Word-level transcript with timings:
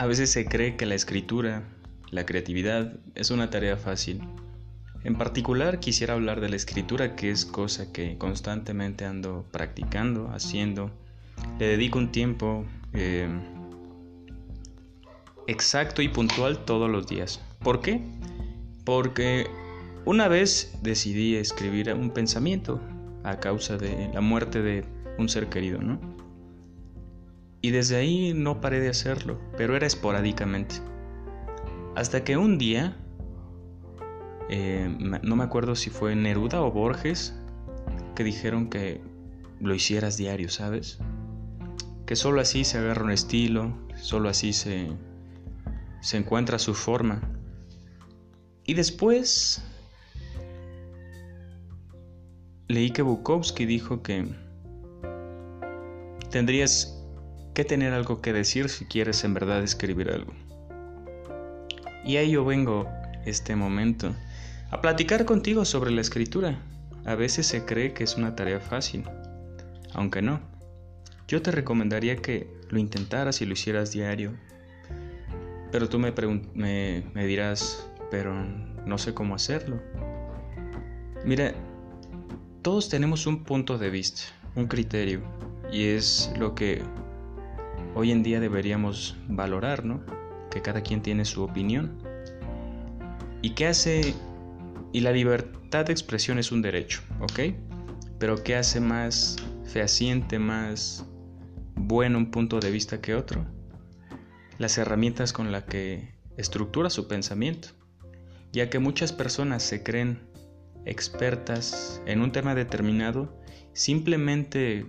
A 0.00 0.06
veces 0.06 0.30
se 0.30 0.46
cree 0.46 0.76
que 0.76 0.86
la 0.86 0.94
escritura, 0.94 1.62
la 2.10 2.24
creatividad, 2.24 2.94
es 3.14 3.30
una 3.30 3.50
tarea 3.50 3.76
fácil. 3.76 4.22
En 5.04 5.14
particular 5.14 5.78
quisiera 5.78 6.14
hablar 6.14 6.40
de 6.40 6.48
la 6.48 6.56
escritura, 6.56 7.16
que 7.16 7.30
es 7.30 7.44
cosa 7.44 7.92
que 7.92 8.16
constantemente 8.16 9.04
ando 9.04 9.44
practicando, 9.52 10.30
haciendo. 10.32 10.90
Le 11.58 11.66
dedico 11.66 11.98
un 11.98 12.12
tiempo 12.12 12.64
eh, 12.94 13.28
exacto 15.46 16.00
y 16.00 16.08
puntual 16.08 16.64
todos 16.64 16.88
los 16.88 17.06
días. 17.06 17.42
¿Por 17.58 17.82
qué? 17.82 18.00
Porque 18.86 19.48
una 20.06 20.28
vez 20.28 20.78
decidí 20.80 21.36
escribir 21.36 21.92
un 21.92 22.10
pensamiento 22.10 22.80
a 23.22 23.38
causa 23.38 23.76
de 23.76 24.08
la 24.14 24.22
muerte 24.22 24.62
de 24.62 24.82
un 25.18 25.28
ser 25.28 25.50
querido, 25.50 25.82
¿no? 25.82 26.19
Y 27.62 27.70
desde 27.70 27.96
ahí 27.96 28.32
no 28.34 28.60
paré 28.60 28.80
de 28.80 28.88
hacerlo, 28.88 29.38
pero 29.56 29.76
era 29.76 29.86
esporádicamente. 29.86 30.76
Hasta 31.94 32.24
que 32.24 32.36
un 32.36 32.56
día, 32.56 32.96
eh, 34.48 34.88
no 35.22 35.36
me 35.36 35.44
acuerdo 35.44 35.74
si 35.74 35.90
fue 35.90 36.14
Neruda 36.16 36.62
o 36.62 36.70
Borges, 36.70 37.34
que 38.14 38.24
dijeron 38.24 38.70
que 38.70 39.02
lo 39.60 39.74
hicieras 39.74 40.16
diario, 40.16 40.48
¿sabes? 40.48 40.98
Que 42.06 42.16
solo 42.16 42.40
así 42.40 42.64
se 42.64 42.78
agarra 42.78 43.04
un 43.04 43.10
estilo, 43.10 43.76
solo 43.96 44.28
así 44.28 44.52
se, 44.52 44.88
se 46.00 46.16
encuentra 46.16 46.58
su 46.58 46.74
forma. 46.74 47.20
Y 48.64 48.74
después 48.74 49.62
leí 52.68 52.90
que 52.90 53.02
Bukowski 53.02 53.66
dijo 53.66 54.02
que 54.02 54.26
tendrías 56.30 56.99
que 57.60 57.64
tener 57.66 57.92
algo 57.92 58.22
que 58.22 58.32
decir 58.32 58.70
si 58.70 58.86
quieres 58.86 59.22
en 59.22 59.34
verdad 59.34 59.62
escribir 59.62 60.10
algo. 60.10 60.32
Y 62.06 62.16
ahí 62.16 62.30
yo 62.30 62.42
vengo 62.42 62.88
este 63.26 63.54
momento 63.54 64.14
a 64.70 64.80
platicar 64.80 65.26
contigo 65.26 65.66
sobre 65.66 65.90
la 65.90 66.00
escritura. 66.00 66.58
A 67.04 67.16
veces 67.16 67.46
se 67.46 67.66
cree 67.66 67.92
que 67.92 68.02
es 68.02 68.16
una 68.16 68.34
tarea 68.34 68.60
fácil, 68.60 69.04
aunque 69.92 70.22
no. 70.22 70.40
Yo 71.28 71.42
te 71.42 71.50
recomendaría 71.50 72.16
que 72.16 72.50
lo 72.70 72.78
intentaras 72.78 73.42
y 73.42 73.44
lo 73.44 73.52
hicieras 73.52 73.92
diario. 73.92 74.32
Pero 75.70 75.86
tú 75.90 75.98
me, 75.98 76.14
me, 76.54 77.04
me 77.12 77.26
dirás, 77.26 77.86
pero 78.10 78.32
no 78.86 78.96
sé 78.96 79.12
cómo 79.12 79.34
hacerlo. 79.34 79.78
Mira, 81.26 81.52
todos 82.62 82.88
tenemos 82.88 83.26
un 83.26 83.44
punto 83.44 83.76
de 83.76 83.90
vista, 83.90 84.22
un 84.54 84.66
criterio, 84.66 85.20
y 85.70 85.88
es 85.88 86.32
lo 86.38 86.54
que 86.54 86.82
hoy 87.94 88.12
en 88.12 88.22
día 88.22 88.40
deberíamos 88.40 89.16
valorar, 89.28 89.84
¿no? 89.84 90.04
Que 90.50 90.62
cada 90.62 90.82
quien 90.82 91.02
tiene 91.02 91.24
su 91.24 91.42
opinión. 91.42 91.98
¿Y 93.42 93.50
qué 93.50 93.66
hace? 93.66 94.14
Y 94.92 95.00
la 95.00 95.12
libertad 95.12 95.86
de 95.86 95.92
expresión 95.92 96.38
es 96.38 96.52
un 96.52 96.62
derecho, 96.62 97.00
¿ok? 97.20 97.54
Pero 98.18 98.42
¿qué 98.42 98.56
hace 98.56 98.80
más 98.80 99.36
fehaciente, 99.64 100.38
más 100.38 101.06
bueno 101.74 102.18
un 102.18 102.30
punto 102.30 102.60
de 102.60 102.70
vista 102.70 103.00
que 103.00 103.14
otro? 103.14 103.46
Las 104.58 104.76
herramientas 104.78 105.32
con 105.32 105.52
las 105.52 105.64
que 105.64 106.14
estructura 106.36 106.90
su 106.90 107.08
pensamiento, 107.08 107.68
ya 108.52 108.68
que 108.68 108.78
muchas 108.78 109.12
personas 109.12 109.62
se 109.62 109.82
creen 109.82 110.28
expertas 110.84 112.02
en 112.06 112.20
un 112.20 112.32
tema 112.32 112.54
determinado 112.54 113.38
simplemente 113.72 114.86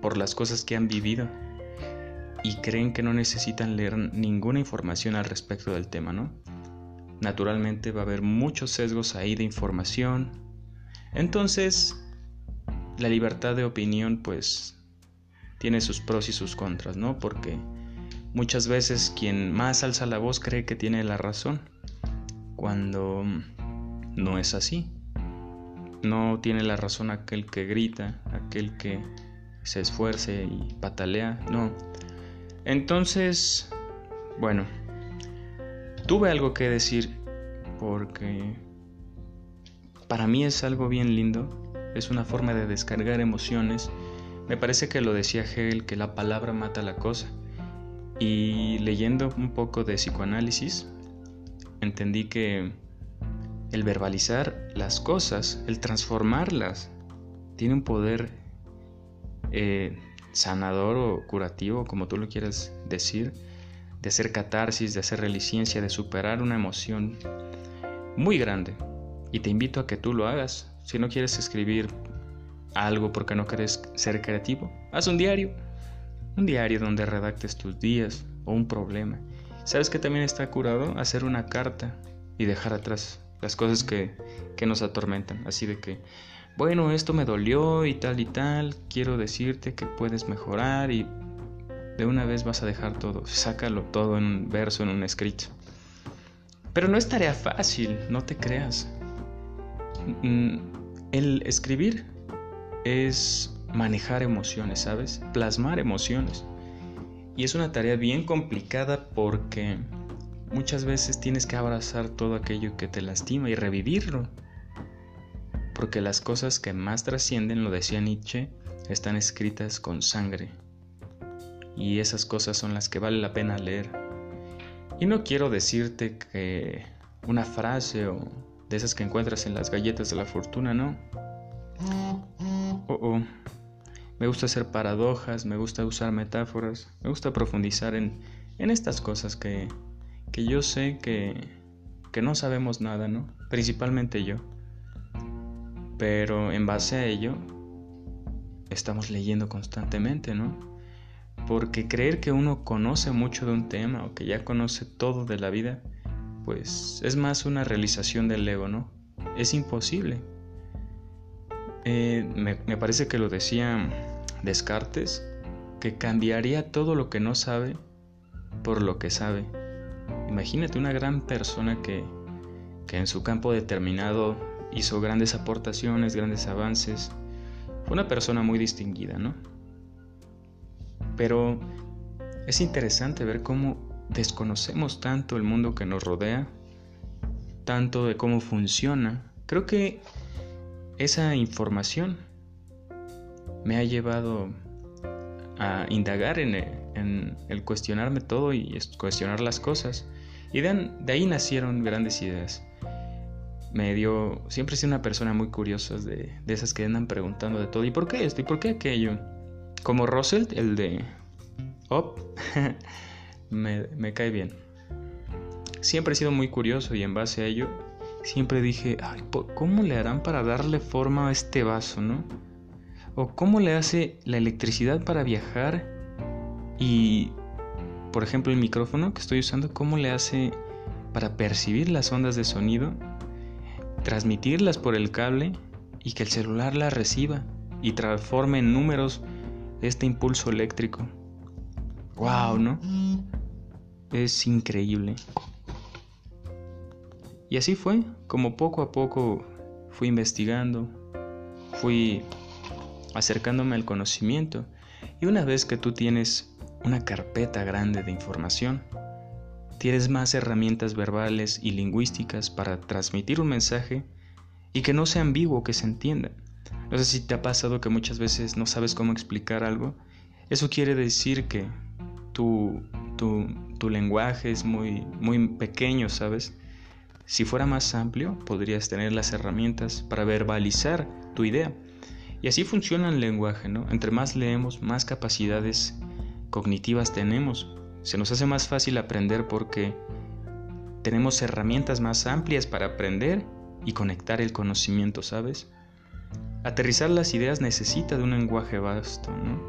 por 0.00 0.16
las 0.16 0.34
cosas 0.34 0.64
que 0.64 0.76
han 0.76 0.88
vivido 0.88 1.28
y 2.42 2.56
creen 2.56 2.92
que 2.92 3.02
no 3.02 3.14
necesitan 3.14 3.76
leer 3.76 3.96
ninguna 3.96 4.58
información 4.58 5.14
al 5.14 5.24
respecto 5.24 5.72
del 5.72 5.88
tema, 5.88 6.12
¿no? 6.12 6.32
Naturalmente 7.20 7.92
va 7.92 8.00
a 8.00 8.04
haber 8.04 8.22
muchos 8.22 8.70
sesgos 8.70 9.14
ahí 9.14 9.34
de 9.34 9.44
información. 9.44 10.32
Entonces, 11.14 11.96
la 12.98 13.08
libertad 13.08 13.54
de 13.54 13.64
opinión 13.64 14.18
pues 14.22 14.76
tiene 15.58 15.80
sus 15.80 16.00
pros 16.00 16.28
y 16.28 16.32
sus 16.32 16.56
contras, 16.56 16.96
¿no? 16.96 17.18
Porque 17.18 17.56
muchas 18.34 18.66
veces 18.66 19.12
quien 19.16 19.52
más 19.52 19.84
alza 19.84 20.06
la 20.06 20.18
voz 20.18 20.40
cree 20.40 20.64
que 20.64 20.74
tiene 20.74 21.04
la 21.04 21.16
razón, 21.16 21.60
cuando 22.56 23.24
no 24.16 24.38
es 24.38 24.54
así. 24.54 24.90
No 26.02 26.40
tiene 26.42 26.64
la 26.64 26.76
razón 26.76 27.10
aquel 27.10 27.46
que 27.46 27.64
grita, 27.66 28.20
aquel 28.32 28.76
que 28.76 29.00
se 29.62 29.80
esfuerce 29.80 30.44
y 30.44 30.74
patalea, 30.80 31.38
no. 31.50 31.72
Entonces, 32.64 33.70
bueno, 34.38 34.64
tuve 36.06 36.30
algo 36.30 36.54
que 36.54 36.68
decir 36.68 37.16
porque 37.78 38.54
para 40.08 40.26
mí 40.26 40.44
es 40.44 40.62
algo 40.62 40.88
bien 40.88 41.16
lindo, 41.16 41.48
es 41.94 42.10
una 42.10 42.24
forma 42.24 42.54
de 42.54 42.66
descargar 42.66 43.20
emociones. 43.20 43.90
Me 44.48 44.56
parece 44.56 44.88
que 44.88 45.00
lo 45.00 45.12
decía 45.12 45.42
Hegel, 45.42 45.86
que 45.86 45.96
la 45.96 46.14
palabra 46.14 46.52
mata 46.52 46.82
la 46.82 46.96
cosa. 46.96 47.28
Y 48.18 48.78
leyendo 48.78 49.32
un 49.36 49.50
poco 49.50 49.84
de 49.84 49.94
psicoanálisis, 49.94 50.86
entendí 51.80 52.24
que 52.24 52.72
el 53.72 53.82
verbalizar 53.82 54.68
las 54.74 55.00
cosas, 55.00 55.64
el 55.66 55.80
transformarlas, 55.80 56.90
tiene 57.56 57.74
un 57.74 57.82
poder 57.82 58.30
eh, 59.50 59.98
sanador 60.32 60.96
o 60.96 61.26
curativo, 61.26 61.84
como 61.84 62.08
tú 62.08 62.16
lo 62.16 62.28
quieras 62.28 62.72
decir, 62.88 63.32
de 64.00 64.08
hacer 64.08 64.32
catarsis, 64.32 64.94
de 64.94 65.00
hacer 65.00 65.20
reliciencia, 65.20 65.80
de 65.80 65.88
superar 65.88 66.42
una 66.42 66.56
emoción 66.56 67.16
muy 68.16 68.38
grande. 68.38 68.74
Y 69.30 69.40
te 69.40 69.50
invito 69.50 69.80
a 69.80 69.86
que 69.86 69.96
tú 69.96 70.12
lo 70.12 70.26
hagas. 70.26 70.70
Si 70.82 70.98
no 70.98 71.08
quieres 71.08 71.38
escribir 71.38 71.88
algo 72.74 73.12
porque 73.12 73.34
no 73.34 73.46
quieres 73.46 73.82
ser 73.94 74.20
creativo, 74.20 74.72
haz 74.92 75.06
un 75.06 75.18
diario. 75.18 75.54
Un 76.36 76.46
diario 76.46 76.80
donde 76.80 77.06
redactes 77.06 77.56
tus 77.56 77.78
días 77.78 78.24
o 78.44 78.52
un 78.52 78.66
problema. 78.66 79.20
¿Sabes 79.64 79.90
que 79.90 79.98
también 79.98 80.24
está 80.24 80.50
curado? 80.50 80.98
Hacer 80.98 81.24
una 81.24 81.46
carta 81.46 81.94
y 82.38 82.46
dejar 82.46 82.72
atrás 82.72 83.20
las 83.40 83.54
cosas 83.54 83.84
que, 83.84 84.16
que 84.56 84.66
nos 84.66 84.82
atormentan. 84.82 85.46
Así 85.46 85.66
de 85.66 85.78
que, 85.78 86.00
bueno, 86.56 86.90
esto 86.90 87.12
me 87.12 87.24
dolió 87.24 87.86
y 87.86 87.94
tal 87.94 88.20
y 88.20 88.26
tal, 88.26 88.76
quiero 88.88 89.16
decirte 89.16 89.74
que 89.74 89.86
puedes 89.86 90.28
mejorar 90.28 90.90
y 90.90 91.06
de 91.98 92.06
una 92.06 92.24
vez 92.24 92.44
vas 92.44 92.62
a 92.62 92.66
dejar 92.66 92.98
todo, 92.98 93.26
sácalo 93.26 93.82
todo 93.82 94.18
en 94.18 94.24
un 94.24 94.48
verso, 94.48 94.82
en 94.82 94.90
un 94.90 95.02
escrito. 95.02 95.44
Pero 96.72 96.88
no 96.88 96.96
es 96.96 97.08
tarea 97.08 97.34
fácil, 97.34 97.98
no 98.08 98.24
te 98.24 98.36
creas. 98.36 98.90
Mm, 100.22 100.58
el 101.12 101.42
escribir 101.46 102.06
es 102.84 103.54
manejar 103.74 104.22
emociones, 104.22 104.80
¿sabes? 104.80 105.20
Plasmar 105.32 105.78
emociones. 105.78 106.44
Y 107.36 107.44
es 107.44 107.54
una 107.54 107.72
tarea 107.72 107.96
bien 107.96 108.24
complicada 108.24 109.08
porque 109.14 109.78
Muchas 110.52 110.84
veces 110.84 111.18
tienes 111.18 111.46
que 111.46 111.56
abrazar 111.56 112.10
todo 112.10 112.34
aquello 112.34 112.76
que 112.76 112.86
te 112.86 113.00
lastima 113.00 113.48
y 113.48 113.54
revivirlo. 113.54 114.28
Porque 115.82 116.00
las 116.00 116.20
cosas 116.20 116.60
que 116.60 116.72
más 116.72 117.02
trascienden, 117.02 117.64
lo 117.64 117.70
decía 117.72 118.00
Nietzsche, 118.00 118.48
están 118.88 119.16
escritas 119.16 119.80
con 119.80 120.00
sangre. 120.00 120.48
Y 121.76 121.98
esas 121.98 122.24
cosas 122.24 122.56
son 122.56 122.72
las 122.72 122.88
que 122.88 123.00
vale 123.00 123.18
la 123.18 123.32
pena 123.32 123.58
leer. 123.58 123.90
Y 125.00 125.06
no 125.06 125.24
quiero 125.24 125.50
decirte 125.50 126.18
que 126.18 126.84
una 127.26 127.44
frase 127.44 128.06
o 128.06 128.20
de 128.68 128.76
esas 128.76 128.94
que 128.94 129.02
encuentras 129.02 129.44
en 129.46 129.54
las 129.54 129.72
galletas 129.72 130.08
de 130.10 130.14
la 130.14 130.24
fortuna, 130.24 130.72
no. 130.72 130.96
Oh, 132.86 132.98
oh. 133.02 133.20
Me 134.20 134.28
gusta 134.28 134.46
hacer 134.46 134.66
paradojas, 134.66 135.46
me 135.46 135.56
gusta 135.56 135.84
usar 135.84 136.12
metáforas, 136.12 136.92
me 137.02 137.10
gusta 137.10 137.32
profundizar 137.32 137.96
en, 137.96 138.20
en 138.58 138.70
estas 138.70 139.00
cosas 139.00 139.34
que, 139.34 139.66
que 140.30 140.44
yo 140.44 140.62
sé 140.62 141.00
que, 141.02 141.34
que 142.12 142.22
no 142.22 142.36
sabemos 142.36 142.80
nada, 142.80 143.08
¿no? 143.08 143.26
Principalmente 143.50 144.22
yo. 144.22 144.36
Pero 146.02 146.50
en 146.50 146.66
base 146.66 146.96
a 146.96 147.06
ello, 147.06 147.36
estamos 148.70 149.08
leyendo 149.08 149.48
constantemente, 149.48 150.34
¿no? 150.34 150.58
Porque 151.46 151.86
creer 151.86 152.18
que 152.18 152.32
uno 152.32 152.64
conoce 152.64 153.12
mucho 153.12 153.46
de 153.46 153.52
un 153.52 153.68
tema 153.68 154.04
o 154.04 154.12
que 154.12 154.26
ya 154.26 154.44
conoce 154.44 154.84
todo 154.84 155.26
de 155.26 155.38
la 155.38 155.48
vida, 155.50 155.80
pues 156.44 157.00
es 157.04 157.14
más 157.14 157.46
una 157.46 157.62
realización 157.62 158.26
del 158.26 158.48
ego, 158.48 158.66
¿no? 158.66 158.90
Es 159.36 159.54
imposible. 159.54 160.18
Eh, 161.84 162.28
me, 162.34 162.58
me 162.66 162.76
parece 162.76 163.06
que 163.06 163.18
lo 163.20 163.28
decía 163.28 163.88
Descartes, 164.42 165.24
que 165.78 165.98
cambiaría 165.98 166.72
todo 166.72 166.96
lo 166.96 167.10
que 167.10 167.20
no 167.20 167.36
sabe 167.36 167.76
por 168.64 168.82
lo 168.82 168.98
que 168.98 169.10
sabe. 169.10 169.44
Imagínate 170.28 170.80
una 170.80 170.92
gran 170.92 171.20
persona 171.20 171.80
que, 171.80 172.02
que 172.88 172.96
en 172.96 173.06
su 173.06 173.22
campo 173.22 173.52
determinado 173.52 174.50
hizo 174.74 175.00
grandes 175.00 175.34
aportaciones, 175.34 176.16
grandes 176.16 176.46
avances. 176.46 177.10
Fue 177.84 177.94
una 177.94 178.08
persona 178.08 178.42
muy 178.42 178.58
distinguida, 178.58 179.18
¿no? 179.18 179.34
Pero 181.16 181.60
es 182.46 182.60
interesante 182.60 183.24
ver 183.24 183.42
cómo 183.42 184.06
desconocemos 184.08 185.00
tanto 185.00 185.36
el 185.36 185.42
mundo 185.42 185.74
que 185.74 185.86
nos 185.86 186.02
rodea, 186.02 186.48
tanto 187.64 188.06
de 188.06 188.16
cómo 188.16 188.40
funciona. 188.40 189.30
Creo 189.46 189.66
que 189.66 190.00
esa 190.98 191.34
información 191.34 192.16
me 193.64 193.76
ha 193.76 193.84
llevado 193.84 194.48
a 195.58 195.86
indagar 195.88 196.38
en 196.38 196.54
el, 197.48 197.64
cuestionarme 197.64 198.20
todo 198.20 198.52
y 198.52 198.78
cuestionar 198.98 199.40
las 199.40 199.60
cosas. 199.60 200.06
Y 200.52 200.60
de, 200.60 200.90
ahí 201.08 201.26
nacieron 201.26 201.82
grandes 201.84 202.20
ideas. 202.22 202.62
Me 203.72 203.94
dio, 203.94 204.42
siempre 204.48 204.74
he 204.74 204.76
sido 204.76 204.88
una 204.88 205.02
persona 205.02 205.32
muy 205.32 205.48
curiosa 205.48 205.96
de, 205.96 206.38
de 206.44 206.54
esas 206.54 206.74
que 206.74 206.84
andan 206.84 207.06
preguntando 207.06 207.58
de 207.58 207.66
todo. 207.66 207.84
¿Y 207.84 207.90
por 207.90 208.06
qué 208.06 208.24
esto? 208.24 208.40
¿Y 208.40 208.44
por 208.44 208.58
qué 208.58 208.70
aquello? 208.70 209.18
Como 209.82 210.06
Russell, 210.06 210.46
el 210.54 210.76
de 210.76 211.04
Up, 211.90 212.14
me, 213.50 214.12
cae 214.14 214.30
bien. 214.30 214.50
Siempre 215.80 216.12
he 216.12 216.16
sido 216.16 216.30
muy 216.30 216.48
curioso 216.48 216.94
y 216.94 217.02
en 217.02 217.14
base 217.14 217.42
a 217.42 217.46
ello 217.46 217.68
siempre 218.22 218.62
dije, 218.62 218.96
¿cómo 219.54 219.82
le 219.82 219.96
harán 219.96 220.22
para 220.22 220.42
darle 220.42 220.80
forma 220.80 221.28
a 221.28 221.32
este 221.32 221.64
vaso, 221.64 222.00
no? 222.00 222.24
O 223.14 223.34
cómo 223.34 223.60
le 223.60 223.74
hace 223.74 224.18
la 224.24 224.38
electricidad 224.38 225.04
para 225.04 225.22
viajar 225.22 225.84
y, 226.78 227.30
por 228.12 228.22
ejemplo, 228.22 228.52
el 228.52 228.58
micrófono 228.58 229.12
que 229.12 229.20
estoy 229.20 229.40
usando, 229.40 229.74
¿cómo 229.74 229.98
le 229.98 230.10
hace 230.10 230.52
para 231.12 231.36
percibir 231.36 231.90
las 231.90 232.10
ondas 232.10 232.36
de 232.36 232.44
sonido, 232.44 232.94
transmitirlas 234.02 234.78
por 234.78 234.94
el 234.94 235.10
cable 235.10 235.52
y 236.02 236.12
que 236.12 236.22
el 236.22 236.28
celular 236.28 236.74
las 236.74 236.92
reciba 236.92 237.44
y 237.80 237.92
transforme 237.92 238.58
en 238.58 238.72
números 238.72 239.22
este 239.80 240.06
impulso 240.06 240.50
eléctrico. 240.50 241.06
¡Wow! 242.16 242.58
¿No? 242.58 242.78
Es 244.12 244.46
increíble. 244.46 245.16
Y 247.50 247.56
así 247.56 247.74
fue, 247.74 248.02
como 248.26 248.56
poco 248.56 248.82
a 248.82 248.92
poco 248.92 249.44
fui 249.90 250.08
investigando, 250.08 250.88
fui 251.80 252.22
acercándome 253.14 253.74
al 253.74 253.84
conocimiento. 253.84 254.64
Y 255.20 255.26
una 255.26 255.44
vez 255.44 255.64
que 255.64 255.76
tú 255.76 255.92
tienes 255.92 256.54
una 256.84 257.04
carpeta 257.04 257.64
grande 257.64 258.02
de 258.02 258.10
información, 258.10 258.82
tienes 259.82 260.08
más 260.08 260.32
herramientas 260.32 260.94
verbales 260.94 261.58
y 261.60 261.72
lingüísticas 261.72 262.50
para 262.50 262.80
transmitir 262.80 263.40
un 263.40 263.48
mensaje 263.48 264.04
y 264.72 264.82
que 264.82 264.92
no 264.92 265.06
sea 265.06 265.22
ambiguo, 265.22 265.64
que 265.64 265.72
se 265.72 265.86
entienda. 265.86 266.30
No 266.88 266.98
sé 266.98 267.04
si 267.04 267.18
te 267.18 267.34
ha 267.34 267.42
pasado 267.42 267.80
que 267.80 267.88
muchas 267.88 268.20
veces 268.20 268.56
no 268.56 268.66
sabes 268.66 268.94
cómo 268.94 269.10
explicar 269.10 269.64
algo. 269.64 269.96
Eso 270.50 270.70
quiere 270.70 270.94
decir 270.94 271.48
que 271.48 271.66
tu, 272.32 272.80
tu, 273.16 273.90
lenguaje 273.90 274.52
es 274.52 274.64
muy, 274.64 275.04
muy 275.20 275.48
pequeño, 275.48 276.08
¿sabes? 276.08 276.56
Si 277.26 277.44
fuera 277.44 277.66
más 277.66 277.92
amplio, 277.96 278.38
podrías 278.44 278.88
tener 278.88 279.10
las 279.10 279.32
herramientas 279.32 280.02
para 280.08 280.22
verbalizar 280.22 281.08
tu 281.34 281.44
idea. 281.44 281.74
Y 282.40 282.46
así 282.46 282.62
funciona 282.62 283.08
el 283.08 283.18
lenguaje, 283.18 283.68
¿no? 283.68 283.90
Entre 283.90 284.12
más 284.12 284.36
leemos, 284.36 284.80
más 284.80 285.04
capacidades 285.04 285.96
cognitivas 286.50 287.12
tenemos. 287.12 287.81
Se 288.02 288.18
nos 288.18 288.32
hace 288.32 288.46
más 288.46 288.68
fácil 288.68 288.98
aprender 288.98 289.46
porque 289.46 289.94
tenemos 291.02 291.40
herramientas 291.42 292.00
más 292.00 292.26
amplias 292.26 292.66
para 292.66 292.86
aprender 292.86 293.44
y 293.84 293.92
conectar 293.92 294.40
el 294.40 294.52
conocimiento, 294.52 295.22
¿sabes? 295.22 295.68
Aterrizar 296.64 297.10
las 297.10 297.34
ideas 297.34 297.60
necesita 297.60 298.16
de 298.16 298.22
un 298.22 298.30
lenguaje 298.30 298.78
vasto, 298.78 299.30
¿no? 299.30 299.60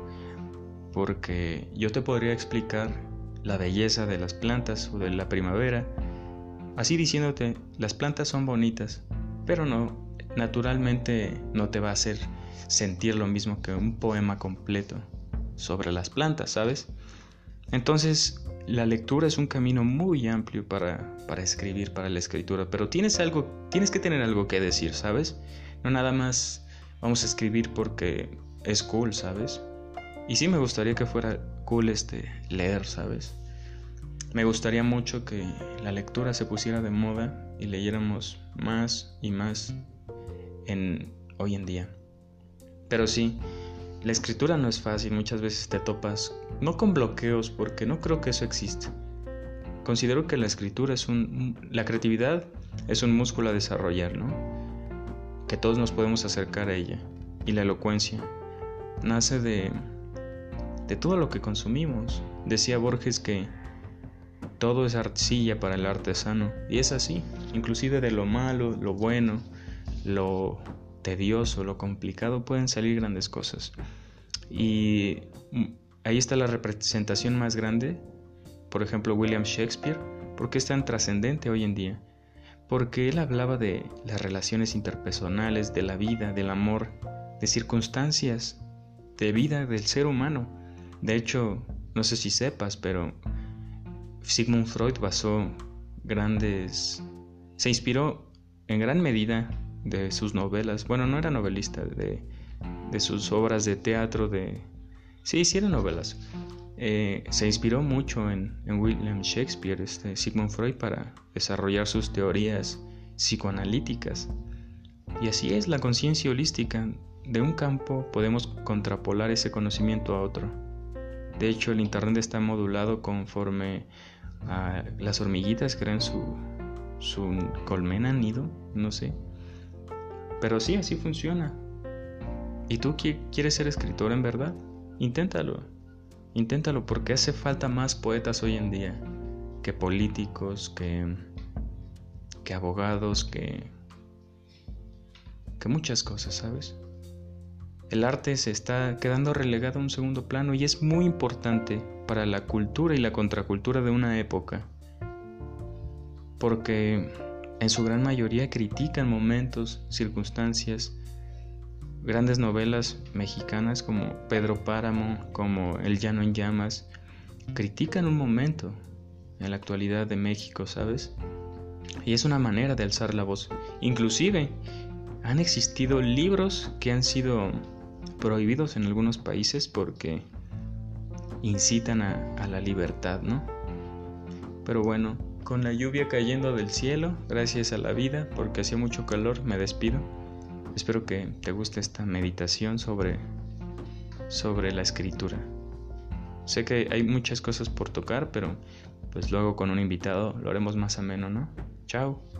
Porque 0.92 1.68
yo 1.76 1.92
te 1.92 2.02
podría 2.02 2.34
explicar 2.34 2.92
la 3.44 3.58
belleza 3.58 4.06
de 4.06 4.20
las 4.20 4.34
plantas 4.34 4.92
o 4.94 5.00
de 5.00 5.10
la 5.10 5.28
primavera, 5.28 5.86
así 6.78 6.98
diciéndote, 6.98 7.58
las 7.78 7.94
plantas 7.94 8.28
son 8.28 8.46
bonitas, 8.46 9.02
pero 9.46 9.66
no, 9.66 9.98
naturalmente 10.36 11.42
no 11.54 11.70
te 11.70 11.80
va 11.80 11.90
a 11.90 11.94
hacer 11.94 12.20
sentir 12.68 13.16
lo 13.16 13.28
mismo 13.28 13.62
que 13.62 13.74
un 13.74 13.96
poema 13.96 14.38
completo 14.38 14.96
sobre 15.56 15.92
las 15.92 16.10
plantas, 16.10 16.52
¿sabes? 16.52 16.88
Entonces, 17.74 18.40
la 18.68 18.86
lectura 18.86 19.28
es 19.28 19.40
un 19.40 19.48
camino 19.48 19.84
muy 19.84 20.28
amplio 20.28 20.66
para, 20.66 21.18
para 21.28 21.42
escribir, 21.42 21.92
para 21.92 22.08
la 22.08 22.20
escritura, 22.20 22.70
pero 22.70 22.88
tienes 22.88 23.20
algo, 23.20 23.68
tienes 23.72 23.90
que 23.90 24.00
tener 24.00 24.22
algo 24.22 24.48
que 24.48 24.60
decir, 24.60 24.94
¿sabes? 24.94 25.38
No 25.84 25.90
nada 25.90 26.12
más 26.12 26.68
vamos 27.02 27.24
a 27.24 27.26
escribir 27.26 27.72
porque 27.74 28.30
es 28.64 28.84
cool, 28.84 29.16
¿sabes? 29.16 29.60
Y 30.30 30.36
sí 30.36 30.48
me 30.48 30.60
gustaría 30.60 30.94
que 30.94 31.08
fuera 31.08 31.40
cool 31.66 31.90
este 31.90 32.32
leer, 32.50 32.86
¿sabes? 32.86 33.34
Me 34.34 34.44
gustaría 34.44 34.84
mucho 34.84 35.26
que 35.26 35.44
la 35.84 35.92
lectura 35.92 36.36
se 36.36 36.46
pusiera 36.46 36.80
de 36.80 36.92
moda 36.92 37.56
y 37.60 37.66
leyéramos 37.66 38.40
más 38.56 39.18
y 39.24 39.32
más 39.32 39.74
en 40.68 41.12
hoy 41.38 41.56
en 41.56 41.66
día. 41.66 41.90
Pero 42.88 43.08
sí, 43.08 43.40
la 44.04 44.12
escritura 44.12 44.58
no 44.58 44.68
es 44.68 44.82
fácil, 44.82 45.14
muchas 45.14 45.42
veces 45.42 45.70
te 45.70 45.80
topas 45.80 46.36
no 46.62 46.78
con 46.78 46.94
bloqueos 46.94 47.50
porque 47.50 47.86
no 47.86 48.00
creo 48.00 48.22
que 48.22 48.32
eso 48.32 48.46
exista. 48.46 48.94
Considero 49.84 50.28
que 50.28 50.38
la 50.38 50.46
escritura 50.46 50.94
es 50.94 51.08
un 51.08 51.58
la 51.72 51.86
creatividad 51.86 52.46
es 52.88 53.04
un 53.04 53.16
músculo 53.16 53.50
a 53.50 53.54
desarrollar, 53.54 54.18
¿no? 54.18 54.54
que 55.48 55.58
todos 55.58 55.78
nos 55.78 55.92
podemos 55.92 56.26
acercar 56.26 56.70
a 56.70 56.74
ella. 56.74 56.98
Y 57.46 57.52
la 57.52 57.62
elocuencia 57.62 58.24
nace 59.04 59.40
de, 59.40 59.72
de 60.88 60.96
todo 60.96 61.18
lo 61.18 61.30
que 61.30 61.42
consumimos. 61.42 62.24
Decía 62.46 62.78
Borges 62.78 63.20
que 63.20 63.48
todo 64.58 64.86
es 64.86 64.96
arcilla 64.96 65.60
para 65.60 65.76
el 65.76 65.86
artesano. 65.86 66.52
Y 66.70 66.80
es 66.80 66.92
así, 66.92 67.22
inclusive 67.54 68.02
de 68.02 68.12
lo 68.12 68.26
malo, 68.26 68.72
lo 68.72 68.94
bueno, 68.94 69.42
lo 70.06 70.58
tedioso, 71.04 71.64
lo 71.64 71.78
complicado, 71.78 72.46
pueden 72.46 72.68
salir 72.68 73.00
grandes 73.00 73.30
cosas. 73.30 73.74
Y 74.50 75.20
ahí 76.04 76.18
está 76.18 76.36
la 76.36 76.48
representación 76.48 77.38
más 77.38 77.56
grande, 77.56 78.00
por 78.70 78.82
ejemplo 78.82 79.14
William 79.14 79.44
Shakespeare, 79.44 80.00
porque 80.36 80.58
es 80.58 80.66
tan 80.66 80.86
trascendente 80.86 81.50
hoy 81.50 81.64
en 81.64 81.76
día 81.76 82.02
porque 82.74 83.10
él 83.10 83.20
hablaba 83.20 83.58
de 83.58 83.86
las 84.04 84.20
relaciones 84.20 84.74
interpersonales, 84.74 85.76
de 85.76 85.84
la 85.84 85.96
vida, 85.96 86.34
del 86.34 86.50
amor, 86.50 86.90
de 87.40 87.46
circunstancias, 87.46 88.60
de 89.18 89.32
vida 89.32 89.68
del 89.68 89.82
ser 89.82 90.08
humano. 90.08 90.50
De 91.02 91.16
hecho, 91.16 91.64
no 91.94 92.04
sé 92.04 92.16
si 92.16 92.32
sepas, 92.32 92.76
pero 92.76 93.14
Sigmund 94.24 94.66
Freud 94.66 94.98
basó 95.00 95.52
grandes... 96.04 97.04
se 97.58 97.70
inspiró 97.70 98.32
en 98.68 98.80
gran 98.80 99.02
medida 99.02 99.52
de 99.84 100.12
sus 100.12 100.34
novelas, 100.34 100.88
bueno, 100.88 101.08
no 101.08 101.18
era 101.18 101.32
novelista, 101.32 101.84
de, 101.84 102.24
de 102.92 103.00
sus 103.00 103.32
obras 103.32 103.66
de 103.66 103.76
teatro, 103.76 104.28
de... 104.28 104.62
Sí, 105.24 105.46
sí 105.46 105.58
eran 105.58 105.72
novelas, 105.72 106.18
eh, 106.78 107.24
se 107.30 107.46
inspiró 107.46 107.82
mucho 107.82 108.30
en, 108.32 108.56
William 108.68 109.22
Shakespeare, 109.22 109.82
este, 109.82 110.16
Sigmund 110.16 110.50
Freud, 110.50 110.76
para 110.76 111.14
desarrollar 111.34 111.88
sus 111.88 112.12
teorías 112.12 112.80
psicoanalíticas. 113.16 114.30
Y 115.22 115.28
así 115.28 115.54
es 115.54 115.68
la 115.68 115.80
conciencia 115.80 116.32
holística. 116.32 116.88
De 117.26 117.42
un 117.42 117.54
campo 117.54 118.12
podemos 118.12 118.48
contrapolar 118.66 119.32
ese 119.32 119.52
conocimiento 119.52 120.16
a 120.16 120.22
otro. 120.22 120.52
De 121.40 121.48
hecho, 121.48 121.72
el 121.72 121.80
Internet 121.80 122.18
está 122.18 122.40
modulado 122.40 123.02
conforme 123.02 123.86
a 124.48 124.84
las 125.00 125.22
hormiguitas 125.22 125.76
crean 125.78 126.02
su, 126.02 126.36
su 127.00 127.38
colmena, 127.66 128.12
nido, 128.12 128.50
no 128.76 128.92
sé. 128.92 129.14
Pero 130.44 130.60
sí, 130.60 130.76
así 130.76 130.98
funciona. 130.98 131.54
¿Y 132.68 132.78
tú 132.80 132.98
quieres 133.32 133.54
ser 133.54 133.66
escritor 133.66 134.12
en 134.12 134.22
verdad? 134.22 134.54
Inténtalo. 135.00 135.64
Inténtalo 136.34 136.86
porque 136.86 137.14
hace 137.14 137.32
falta 137.32 137.70
más 137.70 137.96
poetas 137.96 138.44
hoy 138.44 138.58
en 138.58 138.70
día 138.70 138.94
que 139.64 139.72
políticos, 139.72 140.70
que, 140.76 141.16
que 142.44 142.54
abogados, 142.54 143.24
que, 143.24 143.72
que 145.62 145.70
muchas 145.70 146.04
cosas, 146.04 146.36
¿sabes? 146.36 146.76
El 147.90 148.04
arte 148.04 148.36
se 148.36 148.52
está 148.52 148.98
quedando 148.98 149.34
relegado 149.34 149.80
a 149.80 149.82
un 149.82 149.90
segundo 149.90 150.28
plano 150.28 150.54
y 150.54 150.66
es 150.66 150.84
muy 150.84 151.06
importante 151.06 151.82
para 152.06 152.26
la 152.26 152.48
cultura 152.48 152.94
y 152.94 152.98
la 152.98 153.14
contracultura 153.14 153.80
de 153.80 153.92
una 153.92 154.20
época. 154.20 154.68
Porque 156.38 157.33
en 157.64 157.70
su 157.70 157.84
gran 157.84 158.04
mayoría 158.04 158.50
critican 158.50 159.10
momentos, 159.10 159.86
circunstancias, 159.90 160.94
grandes 162.02 162.38
novelas 162.38 163.00
mexicanas 163.14 163.82
como 163.82 164.28
Pedro 164.28 164.66
Páramo, 164.66 165.32
como 165.32 165.80
El 165.80 165.98
Llano 165.98 166.22
en 166.22 166.34
Llamas, 166.34 166.90
critican 167.54 168.06
un 168.06 168.18
momento 168.18 168.74
en 169.40 169.50
la 169.50 169.56
actualidad 169.56 170.08
de 170.08 170.18
México, 170.18 170.68
¿sabes? 170.68 171.16
Y 172.06 172.12
es 172.12 172.26
una 172.26 172.38
manera 172.38 172.76
de 172.76 172.84
alzar 172.84 173.14
la 173.14 173.24
voz. 173.24 173.50
Inclusive 173.80 174.50
han 175.24 175.40
existido 175.40 176.02
libros 176.02 176.70
que 176.82 176.92
han 176.92 177.02
sido 177.02 177.50
prohibidos 178.20 178.76
en 178.76 178.86
algunos 178.86 179.18
países 179.18 179.70
porque 179.70 180.22
incitan 181.42 182.02
a, 182.02 182.36
a 182.36 182.48
la 182.48 182.60
libertad, 182.60 183.22
¿no? 183.22 183.42
Pero 184.66 184.82
bueno, 184.84 185.18
con 185.44 185.64
la 185.64 185.74
lluvia 185.74 186.08
cayendo 186.08 186.56
del 186.56 186.70
cielo, 186.70 187.16
gracias 187.28 187.74
a 187.74 187.78
la 187.78 187.94
vida, 187.94 188.30
porque 188.36 188.62
hacía 188.62 188.78
mucho 188.78 189.06
calor, 189.06 189.44
me 189.44 189.58
despido. 189.58 190.00
Espero 190.76 191.06
que 191.06 191.28
te 191.42 191.52
guste 191.52 191.80
esta 191.80 192.06
meditación 192.06 192.80
sobre, 192.80 193.20
sobre 194.30 194.72
la 194.72 194.82
escritura. 194.82 195.38
Sé 196.46 196.66
que 196.66 196.88
hay 196.92 197.04
muchas 197.04 197.42
cosas 197.42 197.70
por 197.70 197.90
tocar, 197.90 198.32
pero 198.32 198.56
pues 199.12 199.32
luego 199.32 199.56
con 199.56 199.70
un 199.70 199.80
invitado 199.80 200.36
lo 200.42 200.50
haremos 200.50 200.76
más 200.76 200.98
ameno, 200.98 201.30
¿no? 201.30 201.50
Chao. 201.86 202.33